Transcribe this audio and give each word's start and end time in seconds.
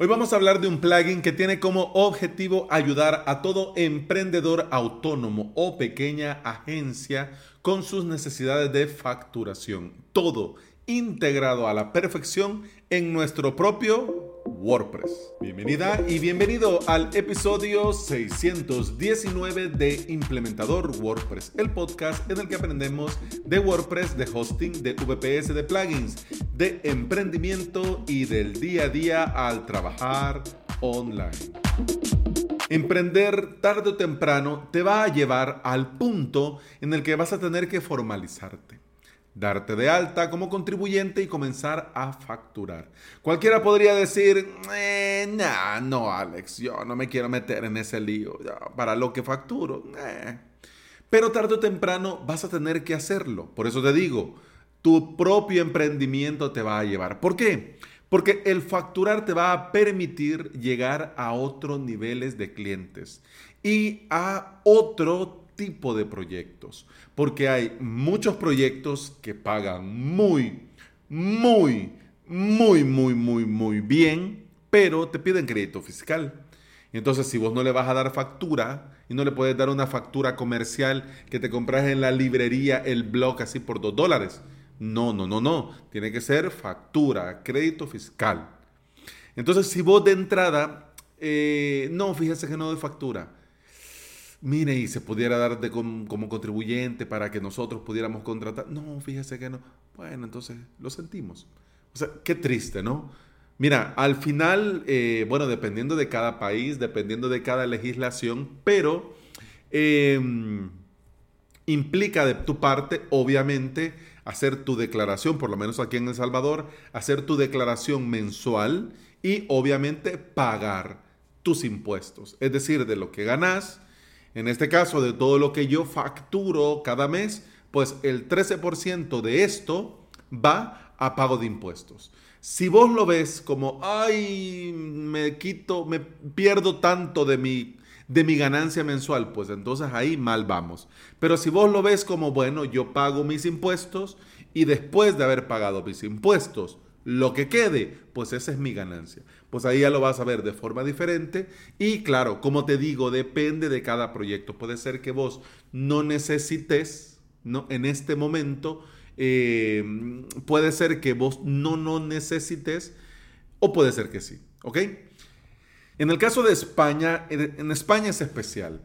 Hoy 0.00 0.06
vamos 0.06 0.32
a 0.32 0.36
hablar 0.36 0.60
de 0.60 0.68
un 0.68 0.80
plugin 0.80 1.22
que 1.22 1.32
tiene 1.32 1.58
como 1.58 1.90
objetivo 1.94 2.68
ayudar 2.70 3.24
a 3.26 3.42
todo 3.42 3.72
emprendedor 3.74 4.68
autónomo 4.70 5.50
o 5.56 5.76
pequeña 5.76 6.40
agencia 6.44 7.32
con 7.62 7.82
sus 7.82 8.04
necesidades 8.04 8.72
de 8.72 8.86
facturación. 8.86 9.94
Todo 10.12 10.54
integrado 10.86 11.66
a 11.66 11.74
la 11.74 11.92
perfección 11.92 12.62
en 12.90 13.12
nuestro 13.12 13.56
propio 13.56 14.42
WordPress. 14.46 15.32
Bienvenida 15.40 16.02
y 16.08 16.18
bienvenido 16.18 16.80
al 16.86 17.10
episodio 17.14 17.92
619 17.92 19.68
de 19.68 20.06
Implementador 20.08 20.90
WordPress, 20.96 21.52
el 21.58 21.70
podcast 21.70 22.28
en 22.30 22.40
el 22.40 22.48
que 22.48 22.54
aprendemos 22.54 23.18
de 23.44 23.58
WordPress, 23.58 24.16
de 24.16 24.28
hosting, 24.32 24.82
de 24.82 24.94
VPS, 24.94 25.54
de 25.54 25.64
plugins, 25.64 26.24
de 26.58 26.80
emprendimiento 26.82 28.02
y 28.08 28.24
del 28.24 28.58
día 28.58 28.82
a 28.82 28.88
día 28.88 29.22
al 29.22 29.64
trabajar 29.64 30.42
online. 30.80 31.30
Emprender 32.68 33.60
tarde 33.60 33.90
o 33.90 33.96
temprano 33.96 34.68
te 34.72 34.82
va 34.82 35.04
a 35.04 35.08
llevar 35.08 35.60
al 35.62 35.96
punto 35.96 36.58
en 36.80 36.94
el 36.94 37.04
que 37.04 37.14
vas 37.14 37.32
a 37.32 37.38
tener 37.38 37.68
que 37.68 37.80
formalizarte 37.80 38.80
darte 39.36 39.76
de 39.76 39.88
alta 39.88 40.30
como 40.30 40.48
contribuyente 40.48 41.22
y 41.22 41.28
comenzar 41.28 41.92
a 41.94 42.12
facturar. 42.12 42.88
Cualquiera 43.22 43.62
podría 43.62 43.94
decir, 43.94 44.52
eh, 44.74 45.32
no, 45.82 46.10
Alex, 46.10 46.58
yo 46.58 46.84
no 46.84 46.96
me 46.96 47.08
quiero 47.08 47.28
meter 47.28 47.64
en 47.64 47.76
ese 47.76 48.00
lío, 48.00 48.36
para 48.74 48.96
lo 48.96 49.12
que 49.12 49.22
facturo. 49.22 49.84
Eh". 49.96 50.40
Pero 51.08 51.30
tarde 51.30 51.54
o 51.54 51.60
temprano 51.60 52.18
vas 52.26 52.42
a 52.42 52.48
tener 52.48 52.82
que 52.82 52.94
hacerlo. 52.94 53.54
Por 53.54 53.68
eso 53.68 53.80
te 53.80 53.92
digo, 53.92 54.34
tu 54.82 55.16
propio 55.16 55.62
emprendimiento 55.62 56.52
te 56.52 56.62
va 56.62 56.78
a 56.78 56.84
llevar. 56.84 57.20
¿Por 57.20 57.36
qué? 57.36 57.78
Porque 58.08 58.42
el 58.46 58.62
facturar 58.62 59.24
te 59.24 59.34
va 59.34 59.52
a 59.52 59.72
permitir 59.72 60.52
llegar 60.52 61.14
a 61.16 61.32
otros 61.32 61.78
niveles 61.80 62.38
de 62.38 62.54
clientes 62.54 63.22
y 63.62 64.02
a 64.08 64.60
otro 64.64 65.44
tipo 65.56 65.94
de 65.94 66.06
proyectos, 66.06 66.86
porque 67.16 67.48
hay 67.48 67.76
muchos 67.80 68.36
proyectos 68.36 69.16
que 69.20 69.34
pagan 69.34 69.88
muy, 69.88 70.60
muy, 71.08 71.92
muy, 72.28 72.84
muy, 72.84 73.14
muy, 73.14 73.44
muy 73.44 73.80
bien, 73.80 74.44
pero 74.70 75.08
te 75.08 75.18
piden 75.18 75.46
crédito 75.46 75.82
fiscal. 75.82 76.46
Entonces, 76.92 77.26
si 77.26 77.38
vos 77.38 77.52
no 77.52 77.62
le 77.62 77.72
vas 77.72 77.88
a 77.88 77.94
dar 77.94 78.12
factura 78.12 78.96
y 79.08 79.14
no 79.14 79.24
le 79.24 79.32
puedes 79.32 79.56
dar 79.56 79.68
una 79.68 79.86
factura 79.86 80.36
comercial 80.36 81.04
que 81.28 81.40
te 81.40 81.50
compras 81.50 81.86
en 81.86 82.00
la 82.00 82.12
librería 82.12 82.78
el 82.78 83.02
blog 83.02 83.42
así 83.42 83.58
por 83.58 83.80
dos 83.80 83.96
dólares, 83.96 84.40
no, 84.78 85.12
no, 85.12 85.26
no, 85.26 85.40
no. 85.40 85.74
Tiene 85.90 86.12
que 86.12 86.20
ser 86.20 86.50
factura, 86.50 87.42
crédito 87.42 87.86
fiscal. 87.86 88.48
Entonces, 89.36 89.68
si 89.68 89.82
vos 89.82 90.04
de 90.04 90.12
entrada, 90.12 90.92
eh, 91.18 91.88
no, 91.92 92.14
fíjese 92.14 92.48
que 92.48 92.56
no 92.56 92.70
de 92.70 92.76
factura 92.76 93.38
mire, 94.40 94.74
y 94.74 94.88
se 94.88 95.00
pudiera 95.00 95.38
dar 95.38 95.60
de 95.60 95.70
como 95.70 96.28
contribuyente 96.28 97.06
para 97.06 97.30
que 97.30 97.40
nosotros 97.40 97.82
pudiéramos 97.84 98.22
contratar. 98.22 98.68
No, 98.68 99.00
fíjese 99.00 99.38
que 99.38 99.50
no. 99.50 99.60
Bueno, 99.96 100.24
entonces 100.24 100.56
lo 100.78 100.90
sentimos. 100.90 101.46
O 101.94 101.98
sea, 101.98 102.08
qué 102.24 102.34
triste, 102.34 102.82
¿no? 102.82 103.10
Mira, 103.58 103.92
al 103.96 104.14
final, 104.14 104.84
eh, 104.86 105.26
bueno, 105.28 105.48
dependiendo 105.48 105.96
de 105.96 106.08
cada 106.08 106.38
país, 106.38 106.78
dependiendo 106.78 107.28
de 107.28 107.42
cada 107.42 107.66
legislación, 107.66 108.48
pero 108.62 109.16
em, 109.72 110.70
implica 111.66 112.24
de 112.24 112.34
tu 112.34 112.60
parte, 112.60 113.02
obviamente, 113.10 113.94
hacer 114.28 114.62
tu 114.62 114.76
declaración, 114.76 115.38
por 115.38 115.48
lo 115.48 115.56
menos 115.56 115.80
aquí 115.80 115.96
en 115.96 116.06
El 116.06 116.14
Salvador, 116.14 116.66
hacer 116.92 117.22
tu 117.22 117.38
declaración 117.38 118.10
mensual 118.10 118.92
y 119.22 119.46
obviamente 119.48 120.18
pagar 120.18 121.02
tus 121.42 121.64
impuestos. 121.64 122.36
Es 122.38 122.52
decir, 122.52 122.84
de 122.84 122.94
lo 122.94 123.10
que 123.10 123.24
ganas, 123.24 123.80
en 124.34 124.46
este 124.46 124.68
caso, 124.68 125.00
de 125.00 125.14
todo 125.14 125.38
lo 125.38 125.54
que 125.54 125.66
yo 125.66 125.86
facturo 125.86 126.82
cada 126.84 127.08
mes, 127.08 127.46
pues 127.70 127.96
el 128.02 128.28
13% 128.28 129.22
de 129.22 129.44
esto 129.44 130.06
va 130.30 130.92
a 130.98 131.16
pago 131.16 131.38
de 131.38 131.46
impuestos. 131.46 132.12
Si 132.40 132.68
vos 132.68 132.90
lo 132.90 133.06
ves 133.06 133.40
como, 133.40 133.80
ay, 133.82 134.72
me 134.74 135.38
quito, 135.38 135.86
me 135.86 136.00
pierdo 136.00 136.80
tanto 136.80 137.24
de 137.24 137.38
mi, 137.38 137.77
de 138.08 138.24
mi 138.24 138.36
ganancia 138.36 138.82
mensual, 138.84 139.32
pues 139.32 139.50
entonces 139.50 139.88
ahí 139.92 140.16
mal 140.16 140.44
vamos. 140.46 140.88
Pero 141.18 141.36
si 141.36 141.50
vos 141.50 141.70
lo 141.70 141.82
ves 141.82 142.04
como, 142.04 142.32
bueno, 142.32 142.64
yo 142.64 142.92
pago 142.92 143.22
mis 143.22 143.44
impuestos 143.44 144.16
y 144.54 144.64
después 144.64 145.16
de 145.18 145.24
haber 145.24 145.46
pagado 145.46 145.82
mis 145.82 146.02
impuestos, 146.02 146.78
lo 147.04 147.32
que 147.32 147.48
quede, 147.48 147.96
pues 148.12 148.32
esa 148.32 148.52
es 148.52 148.58
mi 148.58 148.74
ganancia. 148.74 149.22
Pues 149.50 149.64
ahí 149.64 149.80
ya 149.80 149.90
lo 149.90 150.00
vas 150.00 150.20
a 150.20 150.24
ver 150.24 150.42
de 150.42 150.52
forma 150.52 150.84
diferente. 150.84 151.48
Y 151.78 152.02
claro, 152.02 152.40
como 152.40 152.64
te 152.64 152.76
digo, 152.76 153.10
depende 153.10 153.68
de 153.68 153.82
cada 153.82 154.12
proyecto. 154.12 154.58
Puede 154.58 154.76
ser 154.76 155.00
que 155.00 155.10
vos 155.10 155.40
no 155.72 156.02
necesites, 156.02 157.18
¿no? 157.44 157.66
En 157.70 157.84
este 157.84 158.14
momento, 158.16 158.84
eh, 159.16 160.22
puede 160.44 160.70
ser 160.72 161.00
que 161.00 161.12
vos 161.12 161.40
no, 161.44 161.76
no 161.76 161.98
necesites, 162.00 162.94
o 163.58 163.72
puede 163.72 163.92
ser 163.92 164.10
que 164.10 164.20
sí, 164.20 164.40
¿ok? 164.62 164.78
En 165.98 166.10
el 166.10 166.18
caso 166.18 166.42
de 166.42 166.52
España, 166.52 167.26
en 167.28 167.70
España 167.70 168.10
es 168.10 168.20
especial. 168.20 168.80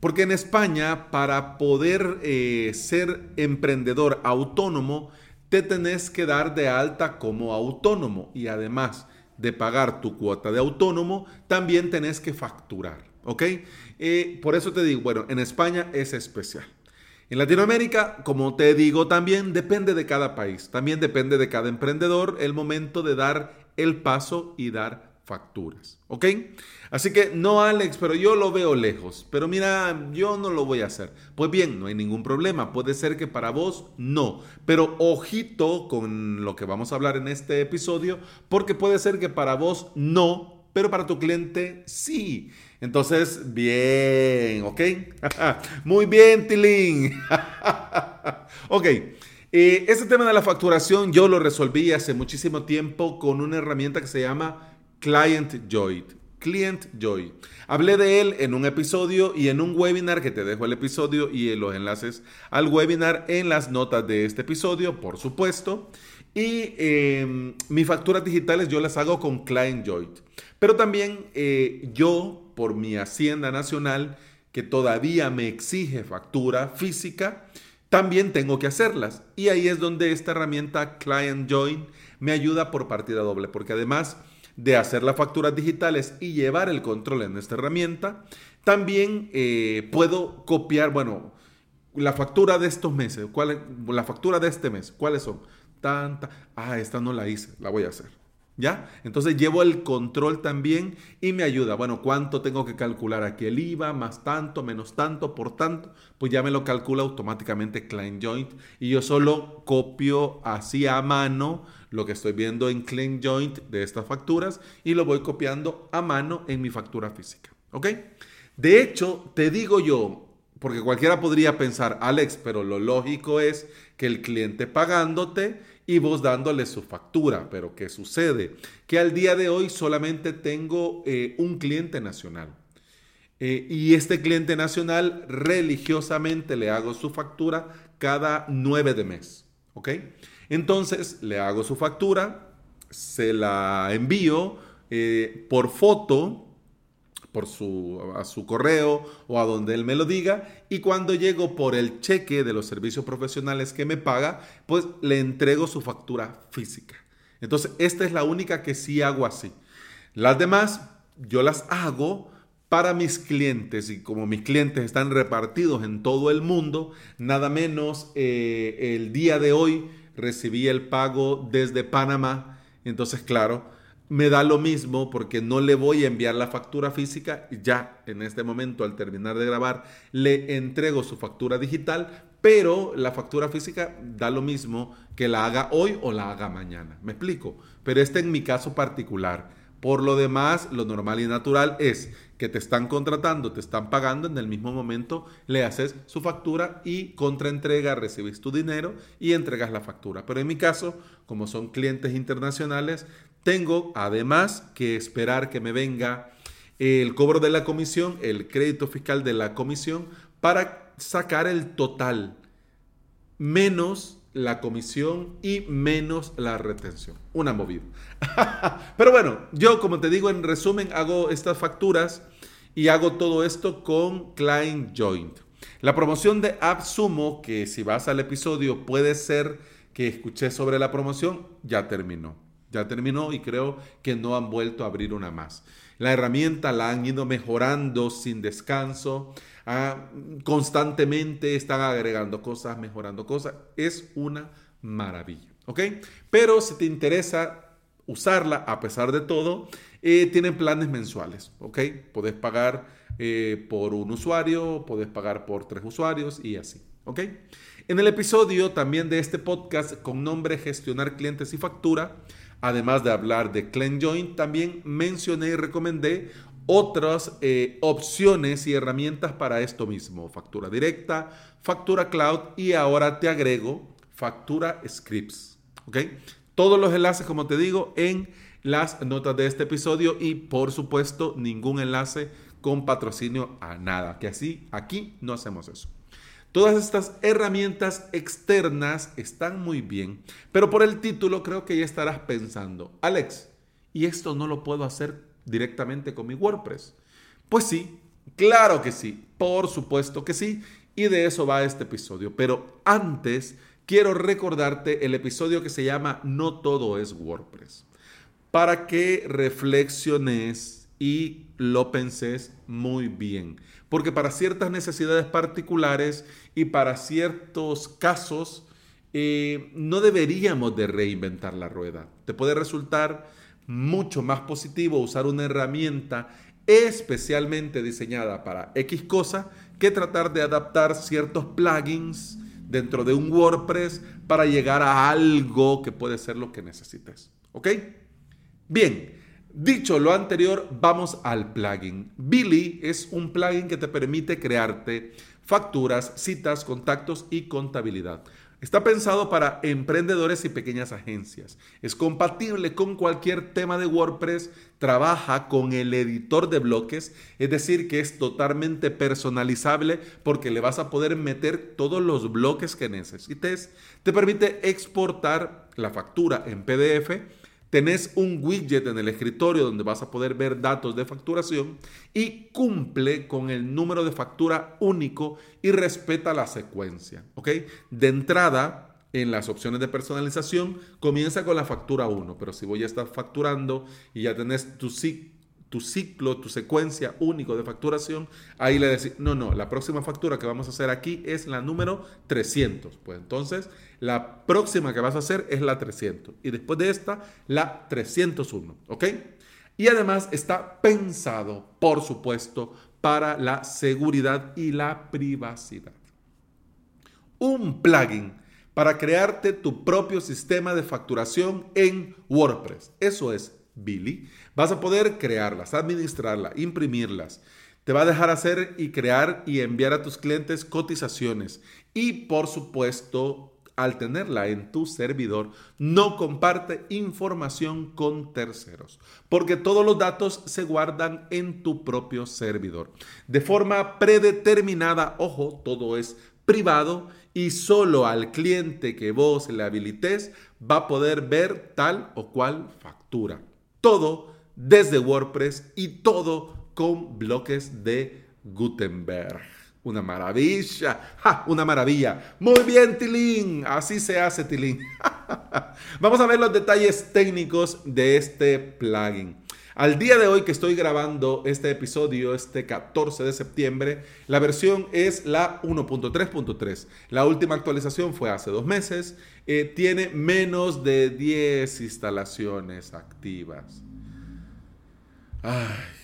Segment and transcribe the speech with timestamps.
[0.00, 5.10] Porque en España, para poder eh, ser emprendedor autónomo,
[5.50, 9.06] te tenés que dar de alta como autónomo y además
[9.36, 13.42] de pagar tu cuota de autónomo, también tenés que facturar, ¿ok?
[13.98, 16.64] Eh, por eso te digo, bueno, en España es especial.
[17.28, 22.38] En Latinoamérica, como te digo, también depende de cada país, también depende de cada emprendedor
[22.40, 26.00] el momento de dar el paso y dar facturas.
[26.08, 26.26] ¿Ok?
[26.90, 29.24] Así que no, Alex, pero yo lo veo lejos.
[29.30, 31.12] Pero mira, yo no lo voy a hacer.
[31.36, 32.72] Pues bien, no hay ningún problema.
[32.72, 34.40] Puede ser que para vos no.
[34.66, 38.18] Pero ojito con lo que vamos a hablar en este episodio,
[38.48, 42.50] porque puede ser que para vos no, pero para tu cliente sí.
[42.80, 44.80] Entonces, bien, ¿ok?
[45.84, 47.12] Muy bien, Tilín.
[48.68, 48.86] ok.
[49.52, 54.00] Eh, este tema de la facturación yo lo resolví hace muchísimo tiempo con una herramienta
[54.00, 54.69] que se llama
[55.00, 56.04] Client Joy.
[56.38, 57.32] Client Joy.
[57.66, 61.30] Hablé de él en un episodio y en un webinar que te dejo el episodio
[61.30, 65.90] y los enlaces al webinar en las notas de este episodio, por supuesto.
[66.34, 70.08] Y em, mis facturas digitales yo las hago con Client Joy.
[70.58, 74.18] Pero también eh, yo, por mi Hacienda Nacional,
[74.52, 77.46] que todavía me exige factura física,
[77.88, 79.22] también tengo que hacerlas.
[79.34, 81.86] Y ahí es donde esta herramienta Client Join
[82.18, 84.18] me ayuda por partida doble, porque además
[84.62, 88.24] de hacer las facturas digitales y llevar el control en esta herramienta,
[88.62, 91.32] también eh, puedo copiar, bueno,
[91.94, 95.40] la factura de estos meses, ¿cuál, la factura de este mes, ¿cuáles son?
[95.80, 98.06] Tanta, ah, esta no la hice, la voy a hacer.
[98.56, 98.90] ¿Ya?
[99.04, 101.76] Entonces llevo el control también y me ayuda.
[101.76, 103.46] Bueno, ¿cuánto tengo que calcular aquí?
[103.46, 108.22] El IVA, más tanto, menos tanto, por tanto, pues ya me lo calcula automáticamente Client
[108.22, 113.58] Joint y yo solo copio así a mano lo que estoy viendo en Clean Joint
[113.68, 117.50] de estas facturas y lo voy copiando a mano en mi factura física.
[117.72, 117.88] ¿Ok?
[118.56, 120.26] De hecho, te digo yo,
[120.58, 123.66] porque cualquiera podría pensar, Alex, pero lo lógico es
[123.96, 127.48] que el cliente pagándote y vos dándole su factura.
[127.50, 128.56] Pero ¿qué sucede?
[128.86, 132.54] Que al día de hoy solamente tengo eh, un cliente nacional.
[133.40, 139.46] Eh, y este cliente nacional religiosamente le hago su factura cada 9 de mes.
[139.72, 139.88] ¿Ok?
[140.50, 142.52] Entonces le hago su factura,
[142.90, 144.58] se la envío
[144.90, 146.46] eh, por foto
[147.32, 151.54] por su, a su correo o a donde él me lo diga y cuando llego
[151.54, 156.42] por el cheque de los servicios profesionales que me paga, pues le entrego su factura
[156.50, 156.96] física.
[157.40, 159.52] Entonces, esta es la única que sí hago así.
[160.14, 162.30] Las demás, yo las hago
[162.68, 168.12] para mis clientes y como mis clientes están repartidos en todo el mundo, nada menos
[168.14, 172.58] eh, el día de hoy recibí el pago desde Panamá.
[172.84, 173.64] Entonces, claro,
[174.10, 177.48] me da lo mismo porque no le voy a enviar la factura física.
[177.62, 183.12] Ya en este momento, al terminar de grabar, le entrego su factura digital, pero la
[183.12, 186.98] factura física da lo mismo que la haga hoy o la haga mañana.
[187.02, 187.58] ¿Me explico?
[187.84, 189.50] Pero este en mi caso particular.
[189.80, 194.26] Por lo demás, lo normal y natural es que te están contratando, te están pagando,
[194.26, 199.34] en el mismo momento le haces su factura y contra entrega recibes tu dinero y
[199.34, 200.24] entregas la factura.
[200.24, 203.04] Pero en mi caso, como son clientes internacionales,
[203.42, 206.30] tengo además que esperar que me venga
[206.78, 210.08] el cobro de la comisión, el crédito fiscal de la comisión,
[210.40, 212.38] para sacar el total,
[213.36, 217.16] menos la comisión y menos la retención.
[217.32, 217.82] Una movida.
[218.96, 222.22] Pero bueno, yo como te digo, en resumen, hago estas facturas
[222.74, 225.38] y hago todo esto con Client Joint.
[225.80, 229.58] La promoción de AppSumo, que si vas al episodio puede ser
[229.92, 232.36] que escuché sobre la promoción, ya terminó.
[232.70, 235.64] Ya terminó y creo que no han vuelto a abrir una más.
[235.98, 239.34] La herramienta la han ido mejorando sin descanso.
[239.72, 240.10] Ah,
[240.42, 243.54] constantemente están agregando cosas, mejorando cosas.
[243.76, 244.50] Es una
[244.82, 245.46] maravilla.
[246.28, 249.68] Pero si te interesa usarla a pesar de todo,
[250.02, 251.52] eh, tienen planes mensuales.
[251.60, 251.78] ¿Ok?
[252.12, 252.88] Puedes pagar
[253.20, 256.82] eh, por un usuario, puedes pagar por tres usuarios y así.
[257.04, 257.20] ¿Ok?
[257.86, 262.16] En el episodio también de este podcast con nombre Gestionar clientes y factura,
[262.62, 266.30] Además de hablar de CleanJoin, también mencioné y recomendé
[266.72, 270.28] otras eh, opciones y herramientas para esto mismo.
[270.28, 271.30] Factura directa,
[271.62, 275.58] factura cloud y ahora te agrego factura scripts.
[275.86, 275.96] ¿Ok?
[276.54, 278.30] Todos los enlaces, como te digo, en
[278.62, 282.30] las notas de este episodio y por supuesto ningún enlace
[282.60, 284.20] con patrocinio a nada.
[284.20, 285.88] Que así aquí no hacemos eso.
[286.52, 292.20] Todas estas herramientas externas están muy bien, pero por el título creo que ya estarás
[292.20, 293.48] pensando, Alex,
[293.92, 296.94] ¿y esto no lo puedo hacer directamente con mi WordPress?
[297.48, 297.98] Pues sí,
[298.36, 300.62] claro que sí, por supuesto que sí,
[300.94, 302.34] y de eso va este episodio.
[302.36, 303.56] Pero antes
[303.86, 307.84] quiero recordarte el episodio que se llama No todo es WordPress,
[308.50, 313.60] para que reflexiones y lo penses muy bien.
[313.88, 316.24] Porque para ciertas necesidades particulares
[316.54, 318.64] y para ciertos casos
[319.12, 322.06] eh, no deberíamos de reinventar la rueda.
[322.26, 323.28] Te puede resultar
[323.70, 326.28] mucho más positivo usar una herramienta
[326.66, 332.38] especialmente diseñada para X cosa que tratar de adaptar ciertos plugins
[332.68, 337.30] dentro de un WordPress para llegar a algo que puede ser lo que necesites.
[337.52, 337.68] ¿Ok?
[338.68, 339.20] Bien,
[339.52, 342.12] Dicho lo anterior, vamos al plugin.
[342.16, 348.22] Billy es un plugin que te permite crearte facturas, citas, contactos y contabilidad.
[348.60, 351.56] Está pensado para emprendedores y pequeñas agencias.
[351.80, 357.88] Es compatible con cualquier tema de WordPress, trabaja con el editor de bloques, es decir,
[357.88, 363.70] que es totalmente personalizable porque le vas a poder meter todos los bloques que necesites.
[364.02, 367.39] Te permite exportar la factura en PDF
[367.70, 371.78] tenés un widget en el escritorio donde vas a poder ver datos de facturación
[372.12, 377.24] y cumple con el número de factura único y respeta la secuencia.
[377.36, 377.48] ¿ok?
[377.90, 382.82] De entrada, en las opciones de personalización, comienza con la factura 1, pero si voy
[382.82, 384.90] a estar facturando y ya tenés tu,
[385.70, 390.38] tu ciclo, tu secuencia único de facturación, ahí le decís, no, no, la próxima factura
[390.38, 392.98] que vamos a hacer aquí es la número 300.
[392.98, 396.34] Pues entonces, la próxima que vas a hacer es la 300.
[396.42, 398.76] Y después de esta, la 301.
[398.88, 399.04] ¿Ok?
[399.76, 405.94] Y además está pensado, por supuesto, para la seguridad y la privacidad.
[407.38, 408.34] Un plugin
[408.74, 412.92] para crearte tu propio sistema de facturación en WordPress.
[412.98, 417.42] Eso es Billy, vas a poder crearlas, administrarlas, imprimirlas.
[417.84, 421.60] Te va a dejar hacer y crear y enviar a tus clientes cotizaciones
[421.94, 429.84] y por supuesto al tenerla en tu servidor, no comparte información con terceros, porque todos
[429.86, 432.92] los datos se guardan en tu propio servidor.
[433.26, 440.32] De forma predeterminada, ojo, todo es privado y solo al cliente que vos le habilites
[440.60, 443.40] va a poder ver tal o cual factura.
[443.80, 449.40] Todo desde WordPress y todo con bloques de Gutenberg.
[449.82, 452.36] Una maravilla, una maravilla.
[452.38, 454.80] Muy bien, Tilín, así se hace, Tilín.
[456.00, 459.36] Vamos a ver los detalles técnicos de este plugin.
[459.74, 464.88] Al día de hoy que estoy grabando este episodio, este 14 de septiembre, la versión
[464.92, 466.86] es la 1.3.3.
[467.08, 469.16] La última actualización fue hace dos meses.
[469.46, 473.82] Eh, tiene menos de 10 instalaciones activas.
[475.42, 475.99] Ay,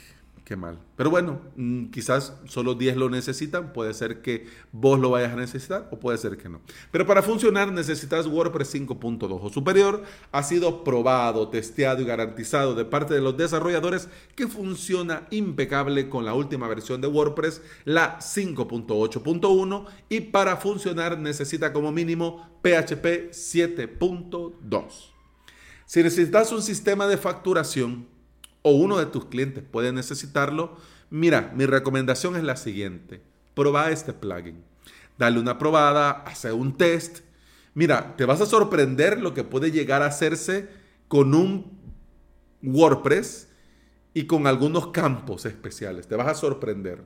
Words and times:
Qué 0.46 0.54
mal. 0.54 0.78
Pero 0.94 1.10
bueno, 1.10 1.40
mm, 1.56 1.86
quizás 1.86 2.34
solo 2.44 2.76
10 2.76 2.96
lo 2.98 3.10
necesitan. 3.10 3.72
Puede 3.72 3.92
ser 3.94 4.22
que 4.22 4.46
vos 4.70 5.00
lo 5.00 5.10
vayas 5.10 5.32
a 5.32 5.36
necesitar 5.36 5.88
o 5.90 5.98
puede 5.98 6.18
ser 6.18 6.36
que 6.36 6.48
no. 6.48 6.60
Pero 6.92 7.04
para 7.04 7.20
funcionar 7.24 7.72
necesitas 7.72 8.28
WordPress 8.28 8.76
5.2 8.76 9.40
o 9.42 9.50
superior. 9.50 10.04
Ha 10.30 10.44
sido 10.44 10.84
probado, 10.84 11.48
testeado 11.48 12.00
y 12.00 12.04
garantizado 12.04 12.76
de 12.76 12.84
parte 12.84 13.14
de 13.14 13.22
los 13.22 13.36
desarrolladores 13.36 14.08
que 14.36 14.46
funciona 14.46 15.26
impecable 15.32 16.08
con 16.08 16.24
la 16.24 16.34
última 16.34 16.68
versión 16.68 17.00
de 17.00 17.08
WordPress, 17.08 17.60
la 17.84 18.20
5.8.1. 18.20 19.86
Y 20.08 20.20
para 20.20 20.58
funcionar 20.58 21.18
necesita 21.18 21.72
como 21.72 21.90
mínimo 21.90 22.56
PHP 22.62 23.32
7.2. 23.32 24.84
Si 25.86 26.04
necesitas 26.04 26.52
un 26.52 26.62
sistema 26.62 27.08
de 27.08 27.16
facturación, 27.16 28.14
o 28.66 28.70
uno 28.70 28.98
de 28.98 29.06
tus 29.06 29.26
clientes 29.26 29.62
puede 29.62 29.92
necesitarlo, 29.92 30.76
mira, 31.08 31.52
mi 31.54 31.66
recomendación 31.66 32.34
es 32.34 32.42
la 32.42 32.56
siguiente. 32.56 33.20
Proba 33.54 33.92
este 33.92 34.12
plugin. 34.12 34.64
Dale 35.16 35.38
una 35.38 35.56
probada, 35.56 36.10
hace 36.26 36.50
un 36.50 36.76
test. 36.76 37.20
Mira, 37.74 38.16
te 38.16 38.24
vas 38.24 38.40
a 38.40 38.46
sorprender 38.46 39.20
lo 39.20 39.34
que 39.34 39.44
puede 39.44 39.70
llegar 39.70 40.02
a 40.02 40.06
hacerse 40.06 40.68
con 41.06 41.32
un 41.32 41.78
WordPress 42.60 43.46
y 44.14 44.24
con 44.24 44.48
algunos 44.48 44.88
campos 44.88 45.46
especiales. 45.46 46.08
Te 46.08 46.16
vas 46.16 46.26
a 46.26 46.34
sorprender. 46.34 47.04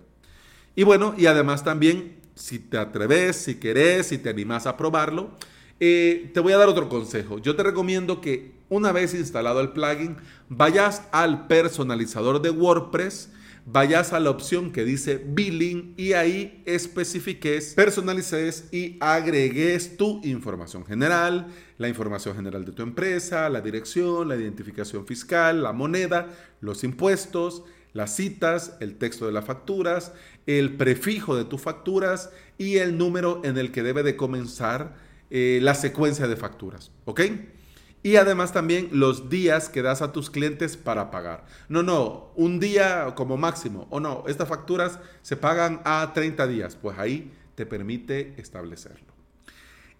Y 0.74 0.84
bueno, 0.84 1.14
y 1.18 1.26
además 1.26 1.62
también, 1.62 2.22
si 2.36 2.58
te 2.58 2.78
atreves, 2.78 3.36
si 3.36 3.56
querés, 3.56 4.06
si 4.06 4.16
te 4.16 4.30
animas 4.30 4.66
a 4.66 4.78
probarlo, 4.78 5.32
eh, 5.78 6.30
te 6.32 6.40
voy 6.40 6.54
a 6.54 6.56
dar 6.56 6.70
otro 6.70 6.88
consejo. 6.88 7.38
Yo 7.38 7.54
te 7.54 7.62
recomiendo 7.62 8.22
que 8.22 8.59
una 8.70 8.92
vez 8.92 9.12
instalado 9.12 9.60
el 9.60 9.72
plugin, 9.72 10.16
vayas 10.48 11.02
al 11.12 11.46
personalizador 11.46 12.40
de 12.40 12.50
WordPress, 12.50 13.28
vayas 13.66 14.12
a 14.12 14.20
la 14.20 14.30
opción 14.30 14.72
que 14.72 14.84
dice 14.84 15.22
billing 15.24 15.92
y 15.96 16.14
ahí 16.14 16.62
especifiques, 16.64 17.74
personalices 17.74 18.68
y 18.72 18.96
agregues 19.00 19.96
tu 19.96 20.20
información 20.24 20.86
general, 20.86 21.48
la 21.78 21.88
información 21.88 22.34
general 22.36 22.64
de 22.64 22.72
tu 22.72 22.82
empresa, 22.82 23.48
la 23.48 23.60
dirección, 23.60 24.28
la 24.28 24.36
identificación 24.36 25.06
fiscal, 25.06 25.62
la 25.62 25.72
moneda, 25.72 26.28
los 26.60 26.84
impuestos, 26.84 27.64
las 27.92 28.14
citas, 28.14 28.76
el 28.80 28.96
texto 28.96 29.26
de 29.26 29.32
las 29.32 29.44
facturas, 29.44 30.12
el 30.46 30.76
prefijo 30.76 31.36
de 31.36 31.44
tus 31.44 31.60
facturas 31.60 32.30
y 32.56 32.76
el 32.76 32.96
número 32.96 33.40
en 33.44 33.58
el 33.58 33.72
que 33.72 33.82
debe 33.82 34.02
de 34.04 34.16
comenzar 34.16 34.94
eh, 35.30 35.58
la 35.60 35.74
secuencia 35.74 36.28
de 36.28 36.36
facturas, 36.36 36.92
¿ok? 37.04 37.20
Y 38.02 38.16
además 38.16 38.52
también 38.52 38.88
los 38.92 39.28
días 39.28 39.68
que 39.68 39.82
das 39.82 40.00
a 40.00 40.12
tus 40.12 40.30
clientes 40.30 40.76
para 40.76 41.10
pagar. 41.10 41.44
No, 41.68 41.82
no, 41.82 42.30
un 42.34 42.58
día 42.58 43.14
como 43.14 43.36
máximo. 43.36 43.86
O 43.90 44.00
no, 44.00 44.24
estas 44.26 44.48
facturas 44.48 44.98
se 45.22 45.36
pagan 45.36 45.82
a 45.84 46.12
30 46.14 46.46
días. 46.46 46.76
Pues 46.76 46.98
ahí 46.98 47.30
te 47.54 47.66
permite 47.66 48.34
establecerlo. 48.38 49.10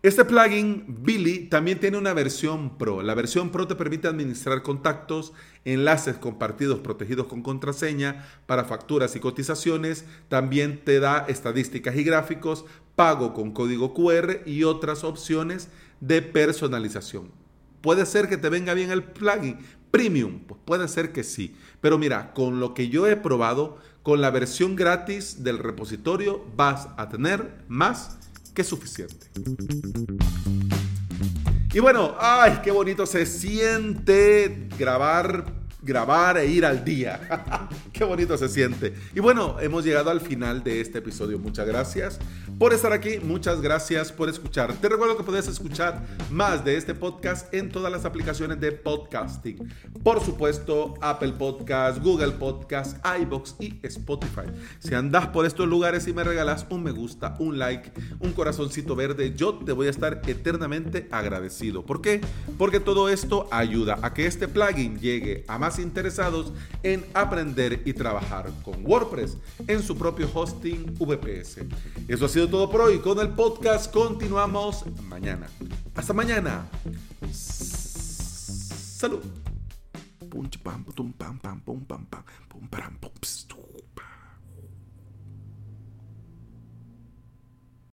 Este 0.02 0.24
plugin, 0.24 0.86
Billy, 1.02 1.40
también 1.40 1.78
tiene 1.78 1.98
una 1.98 2.14
versión 2.14 2.78
Pro. 2.78 3.02
La 3.02 3.14
versión 3.14 3.50
Pro 3.50 3.66
te 3.66 3.74
permite 3.74 4.08
administrar 4.08 4.62
contactos, 4.62 5.34
enlaces 5.66 6.16
compartidos 6.16 6.78
protegidos 6.78 7.26
con 7.26 7.42
contraseña 7.42 8.26
para 8.46 8.64
facturas 8.64 9.14
y 9.14 9.20
cotizaciones. 9.20 10.06
También 10.30 10.82
te 10.86 11.00
da 11.00 11.26
estadísticas 11.28 11.96
y 11.96 12.04
gráficos, 12.04 12.64
pago 12.96 13.34
con 13.34 13.52
código 13.52 13.92
QR 13.92 14.40
y 14.46 14.64
otras 14.64 15.04
opciones 15.04 15.68
de 16.00 16.22
personalización. 16.22 17.39
Puede 17.80 18.06
ser 18.06 18.28
que 18.28 18.36
te 18.36 18.48
venga 18.48 18.74
bien 18.74 18.90
el 18.90 19.02
plugin 19.02 19.58
premium, 19.90 20.40
pues 20.46 20.60
puede 20.64 20.88
ser 20.88 21.12
que 21.12 21.24
sí. 21.24 21.56
Pero 21.80 21.98
mira, 21.98 22.32
con 22.32 22.60
lo 22.60 22.74
que 22.74 22.88
yo 22.88 23.06
he 23.06 23.16
probado, 23.16 23.78
con 24.02 24.20
la 24.20 24.30
versión 24.30 24.76
gratis 24.76 25.42
del 25.42 25.58
repositorio 25.58 26.44
vas 26.56 26.88
a 26.96 27.08
tener 27.08 27.64
más 27.68 28.18
que 28.54 28.64
suficiente. 28.64 29.26
Y 31.72 31.78
bueno, 31.78 32.16
ay, 32.18 32.60
qué 32.64 32.70
bonito 32.70 33.06
se 33.06 33.26
siente 33.26 34.68
grabar 34.78 35.59
grabar 35.82 36.38
e 36.38 36.46
ir 36.46 36.64
al 36.64 36.84
día. 36.84 37.68
Qué 37.92 38.04
bonito 38.04 38.36
se 38.36 38.48
siente. 38.48 38.94
Y 39.14 39.20
bueno, 39.20 39.56
hemos 39.60 39.84
llegado 39.84 40.10
al 40.10 40.20
final 40.20 40.62
de 40.62 40.80
este 40.80 40.98
episodio. 40.98 41.38
Muchas 41.38 41.66
gracias 41.66 42.18
por 42.58 42.72
estar 42.72 42.92
aquí. 42.92 43.18
Muchas 43.22 43.60
gracias 43.60 44.12
por 44.12 44.28
escuchar. 44.28 44.74
Te 44.74 44.88
recuerdo 44.88 45.16
que 45.16 45.22
puedes 45.22 45.48
escuchar 45.48 46.04
más 46.30 46.64
de 46.64 46.76
este 46.76 46.94
podcast 46.94 47.52
en 47.54 47.70
todas 47.70 47.90
las 47.90 48.04
aplicaciones 48.04 48.60
de 48.60 48.72
podcasting. 48.72 49.72
Por 50.02 50.20
supuesto, 50.20 50.94
Apple 51.00 51.32
Podcast, 51.32 52.02
Google 52.02 52.32
Podcast, 52.32 52.98
iBox 53.22 53.56
y 53.60 53.78
Spotify. 53.82 54.46
Si 54.78 54.94
andas 54.94 55.28
por 55.28 55.46
estos 55.46 55.68
lugares 55.68 56.06
y 56.08 56.12
me 56.12 56.24
regalas 56.24 56.66
un 56.70 56.82
me 56.82 56.92
gusta, 56.92 57.36
un 57.38 57.58
like, 57.58 57.92
un 58.20 58.32
corazoncito 58.32 58.96
verde, 58.96 59.34
yo 59.34 59.54
te 59.54 59.72
voy 59.72 59.86
a 59.86 59.90
estar 59.90 60.22
eternamente 60.26 61.08
agradecido. 61.10 61.84
¿Por 61.84 62.00
qué? 62.00 62.20
Porque 62.58 62.80
todo 62.80 63.08
esto 63.08 63.48
ayuda 63.50 63.98
a 64.02 64.14
que 64.14 64.26
este 64.26 64.48
plugin 64.48 64.98
llegue 64.98 65.44
a 65.48 65.58
más 65.58 65.69
interesados 65.78 66.52
en 66.82 67.04
aprender 67.14 67.82
y 67.84 67.92
trabajar 67.92 68.50
con 68.64 68.84
WordPress 68.84 69.36
en 69.66 69.82
su 69.82 69.96
propio 69.96 70.30
hosting 70.32 70.94
VPS. 70.98 71.58
Eso 72.08 72.24
ha 72.26 72.28
sido 72.28 72.48
todo 72.48 72.70
por 72.70 72.80
hoy. 72.82 72.98
Con 72.98 73.18
el 73.20 73.30
podcast 73.30 73.92
continuamos 73.92 74.84
mañana. 75.02 75.48
Hasta 75.94 76.12
mañana. 76.12 76.66
Salud. 77.32 79.20